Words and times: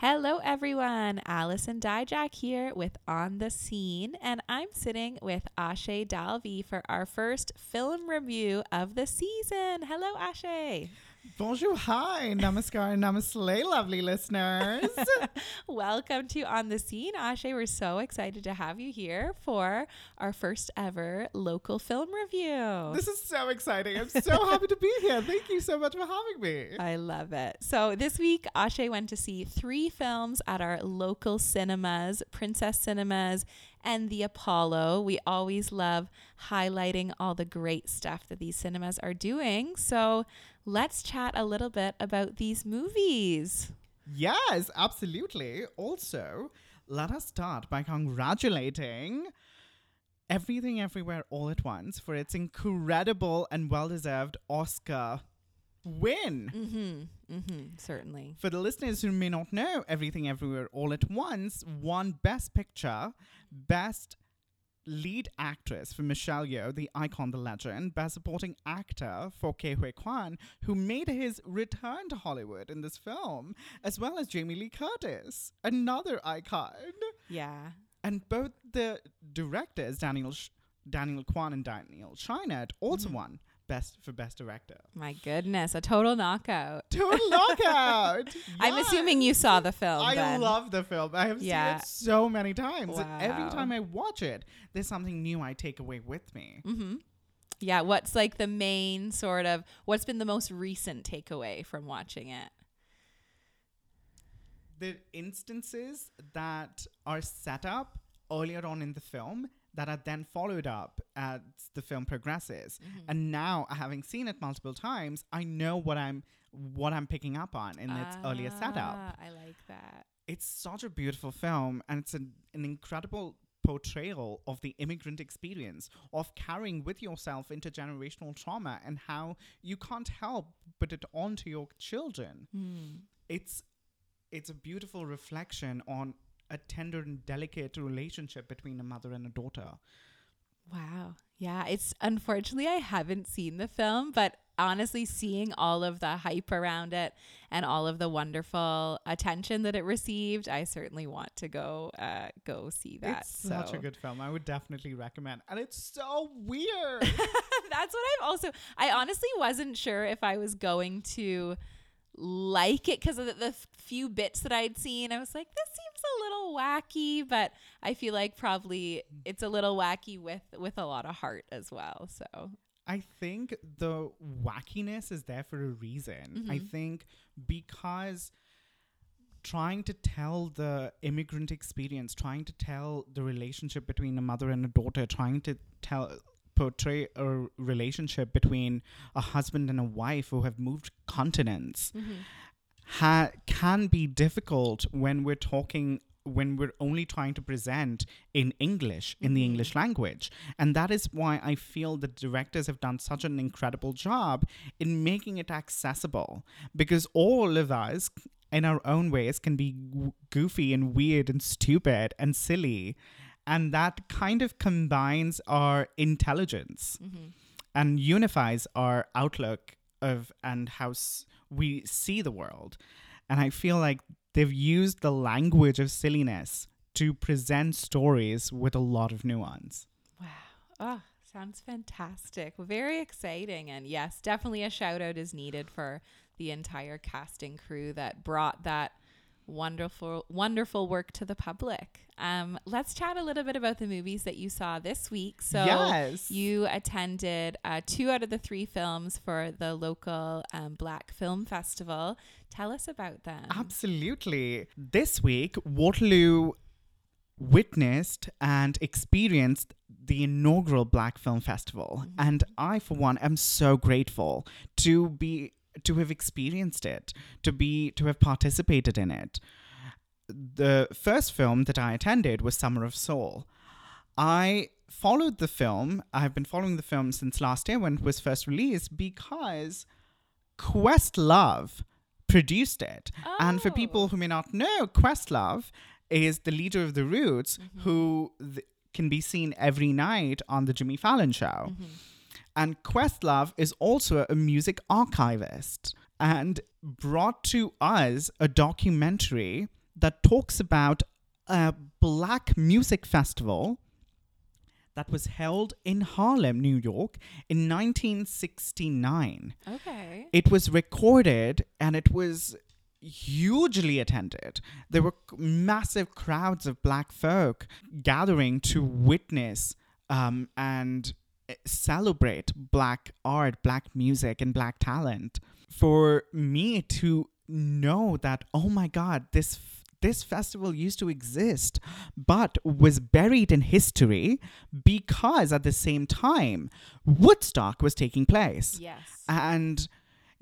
Hello, 0.00 0.40
everyone. 0.44 1.22
Allison 1.24 1.80
Dijak 1.80 2.34
here 2.34 2.70
with 2.76 2.98
On 3.08 3.38
the 3.38 3.48
Scene, 3.48 4.14
and 4.20 4.42
I'm 4.46 4.68
sitting 4.74 5.18
with 5.22 5.44
Aashay 5.56 6.06
Dalvi 6.06 6.62
for 6.62 6.82
our 6.86 7.06
first 7.06 7.52
film 7.56 8.06
review 8.06 8.62
of 8.70 8.94
the 8.94 9.06
season. 9.06 9.84
Hello, 9.88 10.14
Aashay. 10.16 10.90
Bonjour, 11.34 11.74
hi, 11.76 12.34
namaskar, 12.34 12.96
namaste, 12.96 13.64
lovely 13.64 14.00
listeners. 14.00 14.88
Welcome 15.66 16.28
to 16.28 16.42
On 16.42 16.68
the 16.68 16.78
Scene, 16.78 17.14
Aashay. 17.14 17.52
We're 17.52 17.66
so 17.66 17.98
excited 17.98 18.44
to 18.44 18.54
have 18.54 18.78
you 18.78 18.92
here 18.92 19.32
for 19.44 19.86
our 20.18 20.32
first 20.32 20.70
ever 20.76 21.28
local 21.32 21.78
film 21.78 22.08
review. 22.14 22.92
This 22.94 23.08
is 23.08 23.22
so 23.22 23.48
exciting. 23.48 23.98
I'm 23.98 24.08
so 24.08 24.44
happy 24.50 24.68
to 24.68 24.76
be 24.76 24.92
here. 25.02 25.20
Thank 25.20 25.50
you 25.50 25.60
so 25.60 25.78
much 25.78 25.94
for 25.94 26.06
having 26.06 26.40
me. 26.40 26.76
I 26.78 26.96
love 26.96 27.32
it. 27.32 27.58
So 27.60 27.96
this 27.96 28.18
week, 28.18 28.46
Aashay 28.54 28.88
went 28.88 29.08
to 29.10 29.16
see 29.16 29.44
three 29.44 29.88
films 29.88 30.40
at 30.46 30.60
our 30.60 30.80
local 30.82 31.38
cinemas, 31.38 32.22
Princess 32.30 32.80
Cinemas 32.80 33.44
and 33.86 34.10
the 34.10 34.22
Apollo. 34.22 35.00
We 35.00 35.18
always 35.26 35.72
love 35.72 36.10
highlighting 36.50 37.12
all 37.18 37.34
the 37.34 37.44
great 37.46 37.88
stuff 37.88 38.26
that 38.28 38.40
these 38.40 38.56
cinemas 38.56 38.98
are 38.98 39.14
doing. 39.14 39.76
So 39.76 40.26
let's 40.66 41.02
chat 41.02 41.32
a 41.36 41.44
little 41.44 41.70
bit 41.70 41.94
about 41.98 42.36
these 42.36 42.66
movies. 42.66 43.72
Yes, 44.04 44.70
absolutely. 44.76 45.64
Also, 45.76 46.50
let 46.88 47.10
us 47.10 47.26
start 47.26 47.70
by 47.70 47.82
congratulating 47.82 49.28
Everything 50.28 50.80
Everywhere 50.80 51.24
All 51.30 51.48
at 51.50 51.64
Once 51.64 52.00
for 52.00 52.14
its 52.16 52.34
incredible 52.34 53.46
and 53.50 53.70
well 53.70 53.88
deserved 53.88 54.36
Oscar 54.48 55.20
win. 55.86 56.50
Mm-hmm. 56.54 57.34
Mm-hmm. 57.38 57.62
Certainly. 57.78 58.36
For 58.38 58.50
the 58.50 58.58
listeners 58.60 59.02
who 59.02 59.12
may 59.12 59.28
not 59.28 59.52
know, 59.52 59.84
Everything 59.88 60.28
Everywhere 60.28 60.68
All 60.72 60.92
at 60.92 61.10
Once 61.10 61.64
won 61.80 62.18
Best 62.22 62.54
Picture, 62.54 63.12
Best 63.50 64.16
Lead 64.88 65.28
Actress 65.38 65.92
for 65.92 66.02
Michelle 66.02 66.46
Yeoh, 66.46 66.72
the 66.74 66.88
icon, 66.94 67.30
the 67.32 67.38
legend, 67.38 67.94
Best 67.94 68.14
Supporting 68.14 68.54
Actor 68.64 69.30
for 69.36 69.52
Ke 69.52 69.76
Huy 69.78 69.92
Quan, 69.92 70.38
who 70.64 70.74
made 70.76 71.08
his 71.08 71.40
return 71.44 72.08
to 72.10 72.16
Hollywood 72.16 72.70
in 72.70 72.82
this 72.82 72.96
film, 72.96 73.54
as 73.82 73.98
well 73.98 74.16
as 74.18 74.28
Jamie 74.28 74.54
Lee 74.54 74.70
Curtis, 74.70 75.52
another 75.64 76.20
icon. 76.24 76.72
Yeah. 77.28 77.70
And 78.04 78.28
both 78.28 78.52
the 78.72 79.00
directors, 79.32 79.98
Daniel 79.98 80.30
Sh- 80.30 80.50
Daniel 80.88 81.24
Kwan 81.24 81.52
and 81.52 81.64
Daniel 81.64 82.14
Scheinert, 82.14 82.70
also 82.78 83.08
Mm-hmm. 83.08 83.16
won 83.16 83.40
Best 83.68 83.98
for 84.04 84.12
Best 84.12 84.38
Director. 84.38 84.76
My 84.94 85.12
goodness, 85.12 85.74
a 85.74 85.80
total 85.80 86.14
knockout. 86.16 86.84
Total 86.90 87.18
knockout. 87.30 88.34
I'm 88.60 88.78
assuming 88.78 89.22
you 89.22 89.34
saw 89.34 89.60
the 89.60 89.72
film. 89.72 90.02
I 90.02 90.14
then. 90.14 90.40
love 90.40 90.70
the 90.70 90.82
film. 90.84 91.10
I 91.14 91.26
have 91.26 91.42
Yeah. 91.42 91.76
seen 91.78 91.82
it 91.82 91.86
so 91.86 92.28
many 92.28 92.54
times. 92.54 92.98
And 92.98 93.22
every 93.22 93.50
time 93.50 93.72
I 93.72 93.80
watch 93.80 94.22
it, 94.22 94.44
there's 94.72 94.86
something 94.86 95.22
new 95.22 95.40
I 95.40 95.52
take 95.54 95.80
away 95.80 96.00
with 96.00 96.34
me. 96.34 96.62
Mm-hmm. 96.64 96.94
Yeah. 97.60 97.80
What's 97.80 98.14
like 98.14 98.36
the 98.36 98.46
main 98.46 99.10
sort 99.12 99.46
of 99.46 99.64
what's 99.84 100.04
been 100.04 100.18
the 100.18 100.24
most 100.24 100.50
recent 100.50 101.04
takeaway 101.08 101.64
from 101.66 101.86
watching 101.86 102.28
it? 102.28 102.50
The 104.78 104.96
instances 105.12 106.10
that 106.34 106.86
are 107.06 107.22
set 107.22 107.64
up 107.64 107.98
earlier 108.30 108.64
on 108.66 108.82
in 108.82 108.92
the 108.92 109.00
film 109.00 109.48
that 109.76 109.88
are 109.88 110.00
then 110.04 110.24
followed 110.24 110.66
up 110.66 111.00
as 111.14 111.40
the 111.74 111.82
film 111.82 112.04
progresses. 112.06 112.78
And 113.08 113.30
now, 113.30 113.66
having 113.70 114.02
seen 114.02 114.26
it 114.28 114.40
multiple 114.40 114.74
times, 114.74 115.24
I 115.32 115.44
know 115.44 115.76
what 115.76 115.98
I'm 115.98 116.22
what 116.52 116.92
I'm 116.92 117.06
picking 117.06 117.36
up 117.36 117.54
on 117.54 117.78
in 117.78 117.90
its 117.90 118.16
earlier 118.24 118.50
setup. 118.50 118.96
Ah, 118.98 119.14
I 119.26 119.28
like 119.44 119.60
that. 119.68 120.06
it's 120.26 120.46
such 120.46 120.82
a 120.82 120.88
beautiful 120.90 121.30
film 121.30 121.82
and 121.88 122.00
it's 122.02 122.14
an, 122.14 122.32
an 122.54 122.64
incredible 122.64 123.36
portrayal 123.62 124.40
of 124.46 124.60
the 124.60 124.74
immigrant 124.78 125.20
experience 125.20 125.90
of 126.12 126.34
carrying 126.34 126.82
with 126.84 127.02
yourself 127.02 127.48
intergenerational 127.50 128.34
trauma 128.34 128.80
and 128.86 128.98
how 129.08 129.36
you 129.60 129.76
can't 129.76 130.08
help 130.08 130.46
put 130.80 130.92
it 130.92 131.04
onto 131.12 131.50
your 131.50 131.68
children 131.78 132.46
Hmm. 132.52 132.90
it's 133.28 133.62
it's 134.32 134.50
a 134.50 134.54
beautiful 134.54 135.04
reflection 135.06 135.82
on 135.86 136.14
a 136.50 136.58
tender 136.58 137.00
and 137.00 137.24
delicate 137.26 137.76
relationship 137.76 138.48
between 138.48 138.78
a 138.80 138.84
mother 138.84 139.12
and 139.12 139.26
a 139.26 139.30
daughter 139.30 139.70
Wow. 140.72 141.14
Yeah, 141.38 141.66
it's 141.66 141.94
unfortunately 142.00 142.66
I 142.66 142.76
haven't 142.76 143.28
seen 143.28 143.56
the 143.58 143.68
film, 143.68 144.10
but 144.10 144.36
honestly 144.58 145.04
seeing 145.04 145.52
all 145.58 145.84
of 145.84 146.00
the 146.00 146.16
hype 146.16 146.50
around 146.50 146.94
it 146.94 147.12
and 147.50 147.64
all 147.64 147.86
of 147.86 147.98
the 147.98 148.08
wonderful 148.08 148.98
attention 149.06 149.62
that 149.62 149.76
it 149.76 149.84
received, 149.84 150.48
I 150.48 150.64
certainly 150.64 151.06
want 151.06 151.36
to 151.36 151.46
go 151.48 151.92
uh 151.98 152.28
go 152.44 152.70
see 152.70 152.98
that. 152.98 153.20
it's 153.20 153.30
such 153.30 153.74
a 153.74 153.78
good 153.78 153.96
film 153.96 154.20
i 154.20 154.30
would 154.30 154.44
definitely 154.46 154.94
recommend 154.94 155.42
and 155.48 155.60
it's 155.60 155.76
so 155.94 156.30
weird 156.34 157.02
That's 157.70 157.94
what 157.94 158.02
I've 158.18 158.28
also 158.28 158.50
I 158.78 158.90
honestly 158.90 159.28
wasn't 159.38 159.76
sure 159.76 160.04
if 160.04 160.22
I 160.24 160.38
was 160.38 160.54
going 160.54 161.02
to 161.16 161.56
like 162.16 162.88
it 162.88 163.00
because 163.00 163.18
of 163.18 163.26
the, 163.26 163.34
the 163.34 163.54
few 163.76 164.08
bits 164.08 164.40
that 164.40 164.52
I'd 164.52 164.78
seen. 164.78 165.12
I 165.12 165.18
was 165.18 165.34
like, 165.34 165.48
this 165.54 165.68
seems 165.68 165.95
a 166.06 166.22
little 166.24 166.56
wacky, 166.56 167.28
but 167.28 167.52
I 167.82 167.94
feel 167.94 168.14
like 168.14 168.36
probably 168.36 169.02
it's 169.24 169.42
a 169.42 169.48
little 169.48 169.76
wacky 169.76 170.20
with 170.20 170.42
with 170.58 170.78
a 170.78 170.86
lot 170.86 171.04
of 171.04 171.14
heart 171.16 171.44
as 171.50 171.70
well. 171.70 172.08
So 172.10 172.50
I 172.86 173.02
think 173.20 173.54
the 173.78 174.10
wackiness 174.42 175.10
is 175.10 175.24
there 175.24 175.44
for 175.44 175.62
a 175.62 175.68
reason. 175.68 176.46
I 176.48 176.56
mm-hmm. 176.56 176.66
think 176.66 177.06
because 177.46 178.30
trying 179.42 179.82
to 179.84 179.92
tell 179.92 180.50
the 180.54 180.92
immigrant 181.02 181.50
experience, 181.50 182.14
trying 182.14 182.44
to 182.44 182.52
tell 182.54 183.06
the 183.12 183.22
relationship 183.22 183.86
between 183.86 184.18
a 184.18 184.22
mother 184.22 184.50
and 184.50 184.64
a 184.64 184.68
daughter, 184.68 185.06
trying 185.06 185.40
to 185.42 185.56
tell 185.82 186.10
portray 186.56 187.06
a 187.14 187.46
relationship 187.58 188.32
between 188.32 188.82
a 189.14 189.20
husband 189.20 189.70
and 189.70 189.78
a 189.78 189.84
wife 189.84 190.30
who 190.30 190.42
have 190.42 190.58
moved 190.58 190.90
continents 191.06 191.92
mm-hmm. 191.94 192.14
Ha- 192.86 193.30
can 193.46 193.86
be 193.86 194.06
difficult 194.06 194.86
when 194.92 195.24
we're 195.24 195.34
talking 195.34 196.00
when 196.26 196.56
we're 196.56 196.72
only 196.80 197.06
trying 197.06 197.34
to 197.34 197.42
present 197.42 198.04
in 198.34 198.52
English, 198.58 199.16
in 199.20 199.34
the 199.34 199.40
mm-hmm. 199.42 199.52
English 199.52 199.74
language. 199.74 200.30
And 200.58 200.74
that 200.74 200.90
is 200.90 201.08
why 201.12 201.40
I 201.42 201.54
feel 201.54 201.96
the 201.96 202.08
directors 202.08 202.66
have 202.66 202.80
done 202.80 202.98
such 202.98 203.24
an 203.24 203.38
incredible 203.38 203.92
job 203.92 204.44
in 204.78 205.04
making 205.04 205.38
it 205.38 205.50
accessible. 205.50 206.44
Because 206.74 207.06
all 207.14 207.56
of 207.56 207.70
us, 207.70 208.10
in 208.50 208.64
our 208.64 208.80
own 208.84 209.10
ways, 209.10 209.38
can 209.38 209.56
be 209.56 209.76
goofy 210.30 210.74
and 210.74 210.94
weird 210.94 211.30
and 211.30 211.42
stupid 211.42 212.12
and 212.18 212.34
silly. 212.34 212.96
And 213.46 213.72
that 213.72 214.08
kind 214.08 214.42
of 214.42 214.58
combines 214.58 215.40
our 215.46 215.88
intelligence 215.96 216.98
mm-hmm. 217.00 217.28
and 217.74 218.00
unifies 218.00 218.66
our 218.74 219.06
outlook 219.14 219.75
of 220.02 220.30
and 220.42 220.68
how 220.68 220.90
s- 220.90 221.24
we 221.50 221.82
see 221.86 222.22
the 222.22 222.30
world. 222.30 222.76
And 223.28 223.40
I 223.40 223.50
feel 223.50 223.78
like 223.78 224.00
they've 224.34 224.52
used 224.52 225.00
the 225.00 225.12
language 225.12 225.78
of 225.78 225.90
silliness 225.90 226.68
to 226.94 227.12
present 227.12 227.74
stories 227.74 228.52
with 228.52 228.74
a 228.74 228.78
lot 228.80 229.12
of 229.12 229.24
nuance. 229.24 229.86
Wow. 230.20 230.26
Oh, 230.80 231.02
sounds 231.32 231.60
fantastic. 231.60 232.54
Very 232.58 233.00
exciting. 233.00 233.70
And 233.70 233.86
yes, 233.86 234.20
definitely 234.20 234.62
a 234.62 234.70
shout 234.70 235.02
out 235.02 235.16
is 235.18 235.34
needed 235.34 235.70
for 235.70 236.00
the 236.38 236.50
entire 236.50 236.98
casting 236.98 237.58
crew 237.66 237.92
that 237.94 238.22
brought 238.24 238.62
that 238.64 238.92
wonderful, 239.46 240.24
wonderful 240.28 240.88
work 240.88 241.12
to 241.12 241.24
the 241.24 241.34
public. 241.34 242.00
Um, 242.18 242.58
let's 242.64 242.94
chat 242.94 243.16
a 243.16 243.22
little 243.22 243.44
bit 243.44 243.56
about 243.56 243.78
the 243.78 243.86
movies 243.86 244.24
that 244.24 244.36
you 244.36 244.48
saw 244.48 244.78
this 244.78 245.10
week. 245.10 245.42
So 245.42 245.64
Yes. 245.64 246.30
you 246.30 246.66
attended 246.70 247.56
uh, 247.64 247.82
two 247.86 248.10
out 248.10 248.22
of 248.22 248.30
the 248.30 248.38
three 248.38 248.64
films 248.64 249.18
for 249.22 249.52
the 249.56 249.74
local 249.74 250.42
um, 250.54 250.74
Black 250.76 251.12
Film 251.12 251.44
Festival. 251.44 252.16
Tell 252.50 252.72
us 252.72 252.88
about 252.88 253.24
them. 253.24 253.44
Absolutely. 253.54 254.66
This 254.76 255.22
week, 255.22 255.56
Waterloo 255.64 256.52
witnessed 257.38 258.30
and 258.40 258.78
experienced 258.80 259.74
the 260.04 260.24
inaugural 260.24 260.84
Black 260.84 261.18
Film 261.18 261.40
Festival. 261.40 262.06
And 262.18 262.42
I, 262.56 262.78
for 262.78 262.94
one, 262.96 263.18
am 263.18 263.36
so 263.36 263.76
grateful 263.76 264.46
to 264.78 265.10
be 265.10 265.52
to 265.84 265.94
have 265.96 266.10
experienced 266.10 266.84
it, 266.86 267.12
to 267.42 267.52
be 267.52 267.90
to 267.92 268.06
have 268.06 268.20
participated 268.20 268.96
in 268.98 269.10
it. 269.10 269.40
The 270.28 270.88
first 270.92 271.32
film 271.32 271.64
that 271.64 271.78
I 271.78 271.92
attended 271.92 272.40
was 272.42 272.56
Summer 272.56 272.84
of 272.84 272.94
Soul. 272.96 273.46
I 274.18 274.70
followed 274.90 275.38
the 275.38 275.48
film. 275.48 276.02
I've 276.12 276.34
been 276.34 276.44
following 276.44 276.76
the 276.76 276.82
film 276.82 277.12
since 277.12 277.40
last 277.40 277.68
year 277.68 277.78
when 277.78 277.94
it 277.94 278.02
was 278.02 278.18
first 278.20 278.46
released 278.46 278.96
because 278.96 279.86
Questlove 280.58 281.82
produced 282.28 282.82
it. 282.82 283.10
And 283.38 283.60
for 283.62 283.68
Oh. 283.68 283.72
people 283.72 284.08
who 284.08 284.16
may 284.16 284.26
not 284.26 284.52
know, 284.52 284.86
Questlove 284.86 285.70
is 286.10 286.40
the 286.40 286.50
leader 286.50 286.82
of 286.82 286.94
the 286.94 287.04
Roots 287.04 287.58
mm-hmm. 287.58 287.80
who 287.80 288.32
th- 288.40 288.66
can 288.92 289.08
be 289.08 289.20
seen 289.20 289.54
every 289.58 289.92
night 289.92 290.40
on 290.48 290.64
the 290.64 290.72
Jimmy 290.72 290.96
Fallon 290.96 291.32
show. 291.32 291.70
Mm-hmm. 291.70 291.84
And 292.56 292.82
Questlove 292.82 293.52
is 293.58 293.74
also 293.78 294.24
a 294.28 294.34
music 294.34 294.80
archivist 294.88 295.94
and 296.18 296.60
brought 296.82 297.44
to 297.44 297.74
us 297.80 298.30
a 298.40 298.48
documentary 298.48 299.68
that 299.94 300.22
talks 300.22 300.58
about 300.58 301.02
a 301.46 301.74
black 302.00 302.56
music 302.56 303.04
festival 303.04 303.78
that 304.94 305.10
was 305.10 305.26
held 305.26 305.74
in 305.84 306.00
Harlem, 306.00 306.58
New 306.58 306.76
York 306.76 307.18
in 307.48 307.68
1969. 307.68 309.54
Okay. 309.68 310.26
It 310.32 310.50
was 310.50 310.70
recorded 310.70 311.66
and 311.78 311.94
it 311.94 312.10
was 312.10 312.56
hugely 313.00 314.00
attended. 314.00 314.60
There 314.88 315.02
were 315.02 315.14
massive 315.36 316.14
crowds 316.14 316.66
of 316.66 316.82
black 316.82 317.12
folk 317.12 317.66
gathering 318.02 318.60
to 318.60 318.82
witness 318.82 319.76
um, 320.08 320.48
and 320.56 321.12
celebrate 321.64 322.52
black 322.56 323.10
art, 323.24 323.62
black 323.62 323.94
music, 323.94 324.40
and 324.40 324.52
black 324.52 324.76
talent. 324.78 325.40
For 325.70 326.24
me 326.32 326.82
to 326.82 327.28
know 327.48 328.16
that, 328.18 328.44
oh 328.54 328.68
my 328.68 328.88
God, 328.88 329.26
this 329.32 329.58
this 330.02 330.22
festival 330.22 330.74
used 330.74 330.98
to 330.98 331.08
exist, 331.08 331.80
but 332.16 332.58
was 332.64 333.00
buried 333.00 333.50
in 333.50 333.62
history 333.62 334.38
because 334.84 335.52
at 335.52 335.62
the 335.62 335.72
same 335.72 336.06
time, 336.06 336.70
Woodstock 337.04 337.82
was 337.82 337.94
taking 337.94 338.26
place. 338.26 338.78
Yes. 338.78 339.24
And 339.28 339.88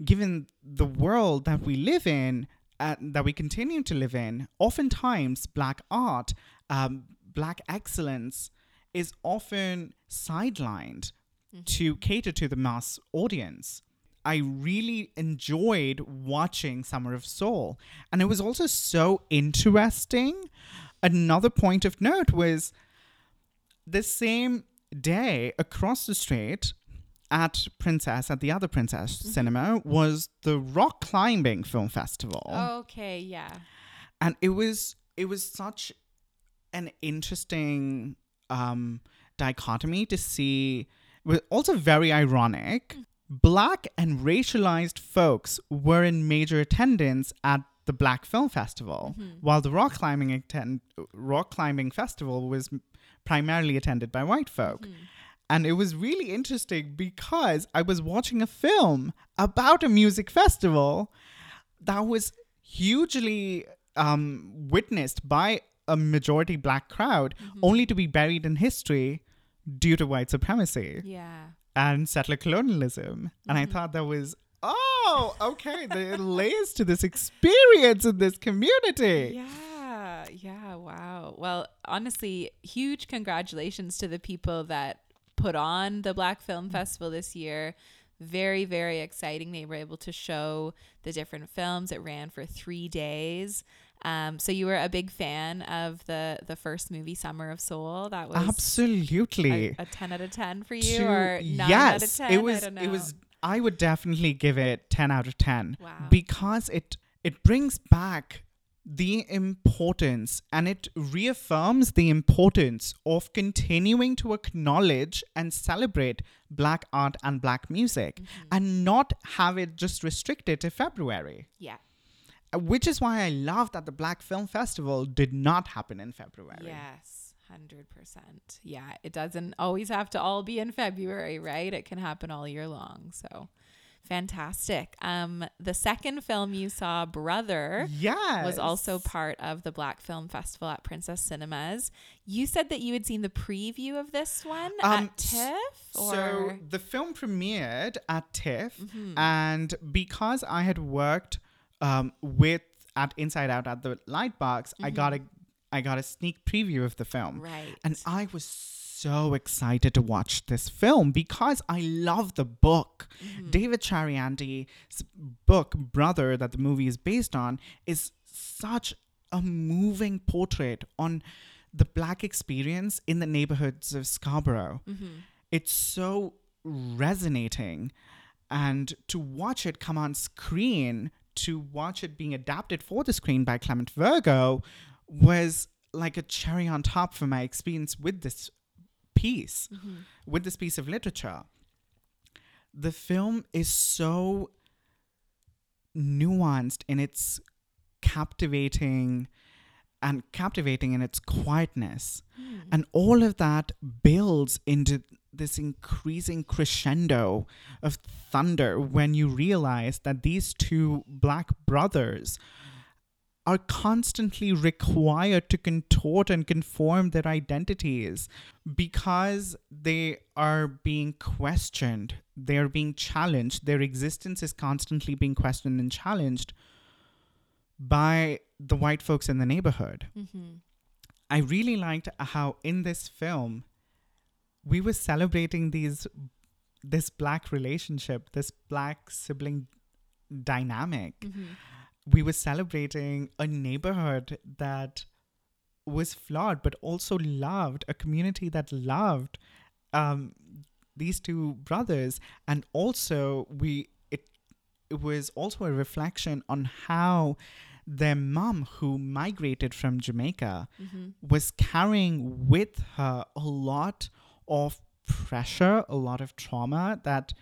given 0.04 0.48
the 0.62 0.84
world 0.84 1.44
that 1.44 1.60
we 1.60 1.76
live 1.76 2.06
in, 2.06 2.48
uh, 2.80 2.96
that 3.00 3.24
we 3.24 3.32
continue 3.32 3.82
to 3.84 3.94
live 3.94 4.14
in, 4.14 4.48
oftentimes 4.58 5.46
black 5.46 5.82
art, 5.90 6.34
um, 6.68 7.04
black 7.24 7.60
excellence 7.68 8.50
is 8.94 9.12
often 9.22 9.92
sidelined 10.08 11.12
mm-hmm. 11.54 11.62
to 11.64 11.96
cater 11.96 12.32
to 12.32 12.48
the 12.48 12.56
mass 12.56 12.98
audience. 13.12 13.82
I 14.24 14.36
really 14.36 15.10
enjoyed 15.16 16.00
watching 16.00 16.82
Summer 16.82 17.12
of 17.12 17.26
Soul. 17.26 17.78
And 18.10 18.22
it 18.22 18.26
was 18.26 18.40
also 18.40 18.66
so 18.66 19.22
interesting. 19.28 20.48
Another 21.02 21.50
point 21.50 21.84
of 21.84 22.00
note 22.00 22.32
was 22.32 22.72
the 23.86 24.02
same 24.02 24.64
day 24.98 25.52
across 25.58 26.06
the 26.06 26.14
street 26.14 26.72
at 27.30 27.66
Princess, 27.78 28.30
at 28.30 28.40
the 28.40 28.50
other 28.50 28.68
Princess 28.68 29.18
mm-hmm. 29.18 29.28
Cinema, 29.28 29.82
was 29.84 30.30
the 30.42 30.58
Rock 30.58 31.00
Climbing 31.00 31.64
Film 31.64 31.88
Festival. 31.88 32.42
okay. 32.80 33.18
Yeah. 33.18 33.50
And 34.20 34.36
it 34.40 34.50
was 34.50 34.96
it 35.16 35.26
was 35.26 35.46
such 35.46 35.92
an 36.72 36.90
interesting 37.02 38.16
um 38.50 39.00
dichotomy 39.36 40.06
to 40.06 40.16
see 40.16 40.86
was 41.24 41.40
also 41.50 41.74
very 41.76 42.12
ironic. 42.12 42.96
Black 43.30 43.88
and 43.96 44.20
racialized 44.20 44.98
folks 44.98 45.58
were 45.70 46.04
in 46.04 46.28
major 46.28 46.60
attendance 46.60 47.32
at 47.42 47.60
the 47.86 47.92
Black 47.92 48.24
Film 48.24 48.48
Festival, 48.48 49.14
while 49.40 49.60
the 49.60 49.70
rock 49.70 49.94
climbing 49.94 50.30
attend- 50.32 50.80
rock 51.12 51.50
climbing 51.50 51.90
festival 51.90 52.48
was 52.48 52.68
primarily 53.24 53.76
attended 53.76 54.12
by 54.12 54.22
white 54.22 54.48
folk. 54.48 54.86
And 55.50 55.66
it 55.66 55.72
was 55.72 55.94
really 55.94 56.30
interesting 56.30 56.94
because 56.96 57.66
I 57.74 57.82
was 57.82 58.00
watching 58.00 58.40
a 58.40 58.46
film 58.46 59.12
about 59.36 59.82
a 59.82 59.88
music 59.88 60.30
festival 60.30 61.12
that 61.80 62.06
was 62.06 62.32
hugely 62.62 63.66
um, 63.96 64.68
witnessed 64.70 65.26
by 65.28 65.60
a 65.88 65.96
majority 65.96 66.56
black 66.56 66.88
crowd, 66.88 67.34
only 67.62 67.86
to 67.86 67.94
be 67.94 68.06
buried 68.06 68.46
in 68.46 68.56
history 68.56 69.22
due 69.78 69.96
to 69.96 70.06
white 70.06 70.30
supremacy 70.30 71.00
Yeah. 71.04 71.46
and 71.76 72.08
settler 72.08 72.36
colonialism. 72.36 73.30
And 73.48 73.58
Mm-hmm. 73.58 73.70
I 73.70 73.72
thought 73.72 73.92
that 73.92 74.04
was, 74.04 74.34
oh, 74.62 75.36
okay, 75.40 75.86
there 75.86 76.14
are 76.14 76.18
layers 76.18 76.72
to 76.74 76.84
this 76.84 77.04
experience 77.04 78.04
in 78.04 78.18
this 78.18 78.36
community. 78.38 79.32
Yeah, 79.34 80.26
yeah, 80.32 80.74
wow. 80.76 81.34
Well, 81.36 81.66
honestly, 81.84 82.50
huge 82.62 83.08
congratulations 83.08 83.98
to 83.98 84.08
the 84.08 84.18
people 84.18 84.64
that 84.64 85.00
put 85.36 85.54
on 85.54 86.02
the 86.02 86.14
Black 86.14 86.40
Film 86.40 86.70
Festival 86.70 87.10
this 87.10 87.34
year. 87.36 87.74
Very, 88.20 88.64
very 88.64 89.00
exciting. 89.00 89.50
They 89.52 89.64
were 89.66 89.74
able 89.74 89.96
to 89.98 90.12
show 90.12 90.72
the 91.02 91.12
different 91.12 91.50
films. 91.50 91.90
It 91.92 91.98
ran 92.00 92.30
for 92.30 92.46
three 92.46 92.88
days. 92.88 93.64
Um, 94.02 94.38
so 94.38 94.52
you 94.52 94.66
were 94.66 94.76
a 94.76 94.88
big 94.88 95.10
fan 95.10 95.62
of 95.62 96.04
the 96.06 96.38
the 96.46 96.56
first 96.56 96.90
movie, 96.90 97.14
Summer 97.14 97.50
of 97.50 97.60
Soul. 97.60 98.08
That 98.10 98.28
was 98.28 98.36
Absolutely. 98.48 99.68
a, 99.78 99.82
a 99.82 99.86
ten 99.86 100.12
out 100.12 100.20
of 100.20 100.30
ten 100.30 100.62
for 100.62 100.74
you, 100.74 100.98
to- 100.98 101.04
or 101.06 101.40
nine 101.42 101.68
yes, 101.70 101.94
out 101.94 102.02
of 102.02 102.16
ten. 102.16 102.32
it 102.32 102.42
was. 102.42 102.56
I 102.58 102.60
don't 102.66 102.74
know. 102.74 102.82
It 102.82 102.90
was. 102.90 103.14
I 103.42 103.60
would 103.60 103.76
definitely 103.78 104.32
give 104.32 104.56
it 104.58 104.88
ten 104.90 105.10
out 105.10 105.26
of 105.26 105.36
ten 105.38 105.76
Wow. 105.80 105.92
because 106.10 106.68
it 106.70 106.96
it 107.22 107.42
brings 107.42 107.78
back 107.78 108.42
the 108.86 109.24
importance 109.30 110.42
and 110.52 110.68
it 110.68 110.88
reaffirms 110.94 111.92
the 111.92 112.10
importance 112.10 112.94
of 113.06 113.32
continuing 113.32 114.14
to 114.16 114.34
acknowledge 114.34 115.24
and 115.34 115.54
celebrate 115.54 116.20
black 116.50 116.84
art 116.92 117.16
and 117.22 117.40
black 117.40 117.70
music 117.70 118.16
Mm-hmm. 118.20 118.48
and 118.52 118.84
not 118.84 119.14
have 119.38 119.56
it 119.56 119.76
just 119.76 120.04
restricted 120.04 120.60
to 120.60 120.68
February. 120.70 121.48
yeah. 121.58 121.76
Uh, 122.54 122.58
Which 122.58 122.86
is 122.86 123.00
why 123.00 123.22
I 123.22 123.28
love 123.30 123.72
that 123.72 123.86
the 123.86 123.92
Black 123.92 124.22
Film 124.22 124.46
Festival 124.46 125.04
did 125.04 125.32
not 125.32 125.68
happen 125.68 126.00
in 126.00 126.12
February. 126.12 126.58
Yes, 126.66 127.34
hundred 127.50 127.88
percent. 127.90 128.60
Yeah, 128.62 128.92
it 129.02 129.12
doesn't 129.12 129.54
always 129.58 129.88
have 129.88 130.08
to 130.10 130.20
all 130.20 130.42
be 130.42 130.58
in 130.58 130.72
February, 130.72 131.38
right? 131.38 131.72
It 131.72 131.84
can 131.84 131.98
happen 131.98 132.30
all 132.30 132.46
year 132.48 132.66
long. 132.66 133.10
So 133.12 133.48
fantastic. 134.06 134.96
Um, 135.00 135.46
the 135.58 135.72
second 135.72 136.22
film 136.24 136.52
you 136.52 136.68
saw, 136.68 137.06
Brother, 137.06 137.88
Yes. 137.90 138.44
was 138.44 138.58
also 138.58 138.98
part 138.98 139.38
of 139.40 139.62
the 139.62 139.72
Black 139.72 140.00
Film 140.02 140.28
Festival 140.28 140.68
at 140.68 140.84
Princess 140.84 141.22
Cinemas. 141.22 141.90
You 142.26 142.46
said 142.46 142.68
that 142.68 142.80
you 142.80 142.92
had 142.92 143.06
seen 143.06 143.22
the 143.22 143.30
preview 143.30 143.98
of 143.98 144.12
this 144.12 144.44
one 144.44 144.72
Um, 144.82 145.04
at 145.04 145.16
TIFF, 145.16 145.86
So 145.92 146.02
or 146.02 146.12
Mm-hmm. 146.52 146.68
the 146.68 146.78
film 146.78 147.14
premiered 147.14 147.96
at 148.08 148.30
TIFF, 148.34 148.78
and 149.16 149.74
because 149.90 150.44
I 150.44 150.62
had 150.62 150.78
worked 150.78 151.38
um, 151.88 152.12
with 152.22 152.62
at 152.96 153.12
Inside 153.16 153.50
Out 153.50 153.66
at 153.66 153.82
the 153.82 153.92
Lightbox, 154.08 154.72
I 154.82 154.90
got 154.90 155.12
a 155.14 155.20
I 155.76 155.80
got 155.80 155.98
a 155.98 156.02
sneak 156.02 156.36
preview 156.44 156.84
of 156.84 156.94
the 157.00 157.04
film, 157.04 157.34
Mm-hmm. 157.36 157.44
right? 157.54 157.76
and 157.84 157.94
I 158.06 158.28
was 158.32 158.44
so 158.44 159.34
excited 159.34 159.92
to 159.94 160.02
watch 160.14 160.46
this 160.46 160.68
film 160.68 161.10
because 161.22 161.60
I 161.68 161.80
love 162.10 162.26
the 162.36 162.44
book. 162.44 163.08
Mm-hmm. 163.22 163.50
David 163.50 163.80
Chariandi's 163.88 165.02
book, 165.46 165.74
Brother, 165.98 166.36
that 166.36 166.52
the 166.52 166.58
movie 166.68 166.86
is 166.92 166.96
based 166.96 167.34
on, 167.44 167.58
is 167.86 168.12
such 168.24 168.94
a 169.32 169.42
moving 169.42 170.20
portrait 170.20 170.84
on 170.96 171.22
the 171.80 171.84
black 171.84 172.22
experience 172.22 173.00
in 173.06 173.18
the 173.18 173.26
neighborhoods 173.26 173.94
of 173.98 174.06
Scarborough. 174.06 174.80
It's 175.50 175.72
so 175.72 176.34
resonating. 176.98 177.92
And 178.50 178.94
to 179.08 179.18
watch 179.18 179.66
it 179.66 179.80
come 179.80 179.98
on 179.98 180.14
screen, 180.14 181.10
to 181.36 181.58
watch 181.58 182.04
it 182.04 182.16
being 182.16 182.34
adapted 182.34 182.82
for 182.82 183.04
the 183.04 183.12
screen 183.12 183.44
by 183.44 183.58
Clement 183.58 183.90
Virgo, 183.90 184.62
was 185.06 185.68
like 185.92 186.16
a 186.16 186.22
cherry 186.22 186.66
on 186.66 186.82
top 186.82 187.14
for 187.14 187.26
my 187.26 187.42
experience 187.42 187.98
with 187.98 188.22
this 188.22 188.50
piece, 189.14 189.68
mm-hmm. 189.72 189.96
with 190.26 190.44
this 190.44 190.56
piece 190.56 190.78
of 190.78 190.88
literature. 190.88 191.42
The 192.72 192.92
film 192.92 193.44
is 193.52 193.68
so 193.68 194.50
nuanced 195.96 196.82
in 196.88 196.98
its 196.98 197.40
captivating 198.02 199.28
and 200.02 200.22
captivating 200.32 200.92
in 200.92 201.00
its 201.00 201.18
quietness. 201.18 202.22
Hmm. 202.36 202.58
And 202.70 202.84
all 202.92 203.22
of 203.22 203.36
that 203.38 203.72
builds 204.02 204.60
into 204.66 205.02
this 205.38 205.58
increasing 205.58 206.44
crescendo 206.44 207.46
of 207.82 207.98
thunder 208.30 208.80
when 208.80 209.14
you 209.14 209.28
realize 209.28 210.00
that 210.00 210.22
these 210.22 210.54
two 210.54 211.04
black 211.06 211.48
brothers 211.66 212.38
are 213.46 213.58
constantly 213.58 214.52
required 214.52 215.50
to 215.50 215.58
contort 215.58 216.30
and 216.30 216.46
conform 216.46 217.10
their 217.10 217.26
identities 217.26 218.28
because 218.74 219.54
they 219.70 220.18
are 220.34 220.66
being 220.66 221.12
questioned, 221.12 222.14
they 222.36 222.56
are 222.56 222.68
being 222.68 222.94
challenged, 222.94 223.66
their 223.66 223.82
existence 223.82 224.42
is 224.42 224.52
constantly 224.52 225.14
being 225.14 225.34
questioned 225.34 225.78
and 225.78 225.92
challenged 225.92 226.54
by 227.78 228.38
the 228.58 228.76
white 228.76 229.02
folks 229.02 229.28
in 229.28 229.38
the 229.38 229.46
neighborhood. 229.46 230.06
Mm-hmm. 230.16 230.54
I 231.28 231.38
really 231.38 231.76
liked 231.76 232.08
how 232.18 232.56
in 232.62 232.82
this 232.82 233.08
film 233.08 233.64
we 234.64 234.80
were 234.80 234.92
celebrating 234.92 235.70
these 235.70 236.06
this 236.82 237.08
black 237.10 237.50
relationship, 237.50 238.30
this 238.32 238.50
black 238.50 239.10
sibling 239.10 239.66
dynamic. 240.42 241.20
Mm-hmm. 241.20 241.44
We 242.10 242.22
were 242.22 242.34
celebrating 242.34 243.30
a 243.38 243.46
neighborhood 243.46 244.38
that 244.58 245.06
was 245.86 246.12
flawed 246.14 246.62
but 246.62 246.74
also 246.82 247.16
loved, 247.18 247.84
a 247.88 247.94
community 247.94 248.48
that 248.50 248.70
loved 248.72 249.38
um, 249.92 250.34
these 250.96 251.20
two 251.20 251.54
brothers 251.54 252.20
and 252.46 252.66
also 252.72 253.46
we 253.50 253.88
it 254.10 254.28
it 254.90 255.00
was 255.00 255.30
also 255.34 255.64
a 255.64 255.72
reflection 255.72 256.42
on 256.48 256.64
how 256.86 257.36
their 257.86 258.14
mom, 258.14 258.66
who 258.78 258.96
migrated 258.98 259.74
from 259.74 260.00
Jamaica, 260.00 260.68
Mm-hmm. 260.82 261.08
was 261.26 261.50
carrying 261.50 262.48
with 262.48 262.82
her 262.96 263.24
a 263.36 263.40
lot 263.40 264.08
of 264.48 264.80
pressure, 265.06 265.84
a 265.88 265.96
lot 265.96 266.20
of 266.20 266.34
trauma 266.36 267.00
that 267.04 267.32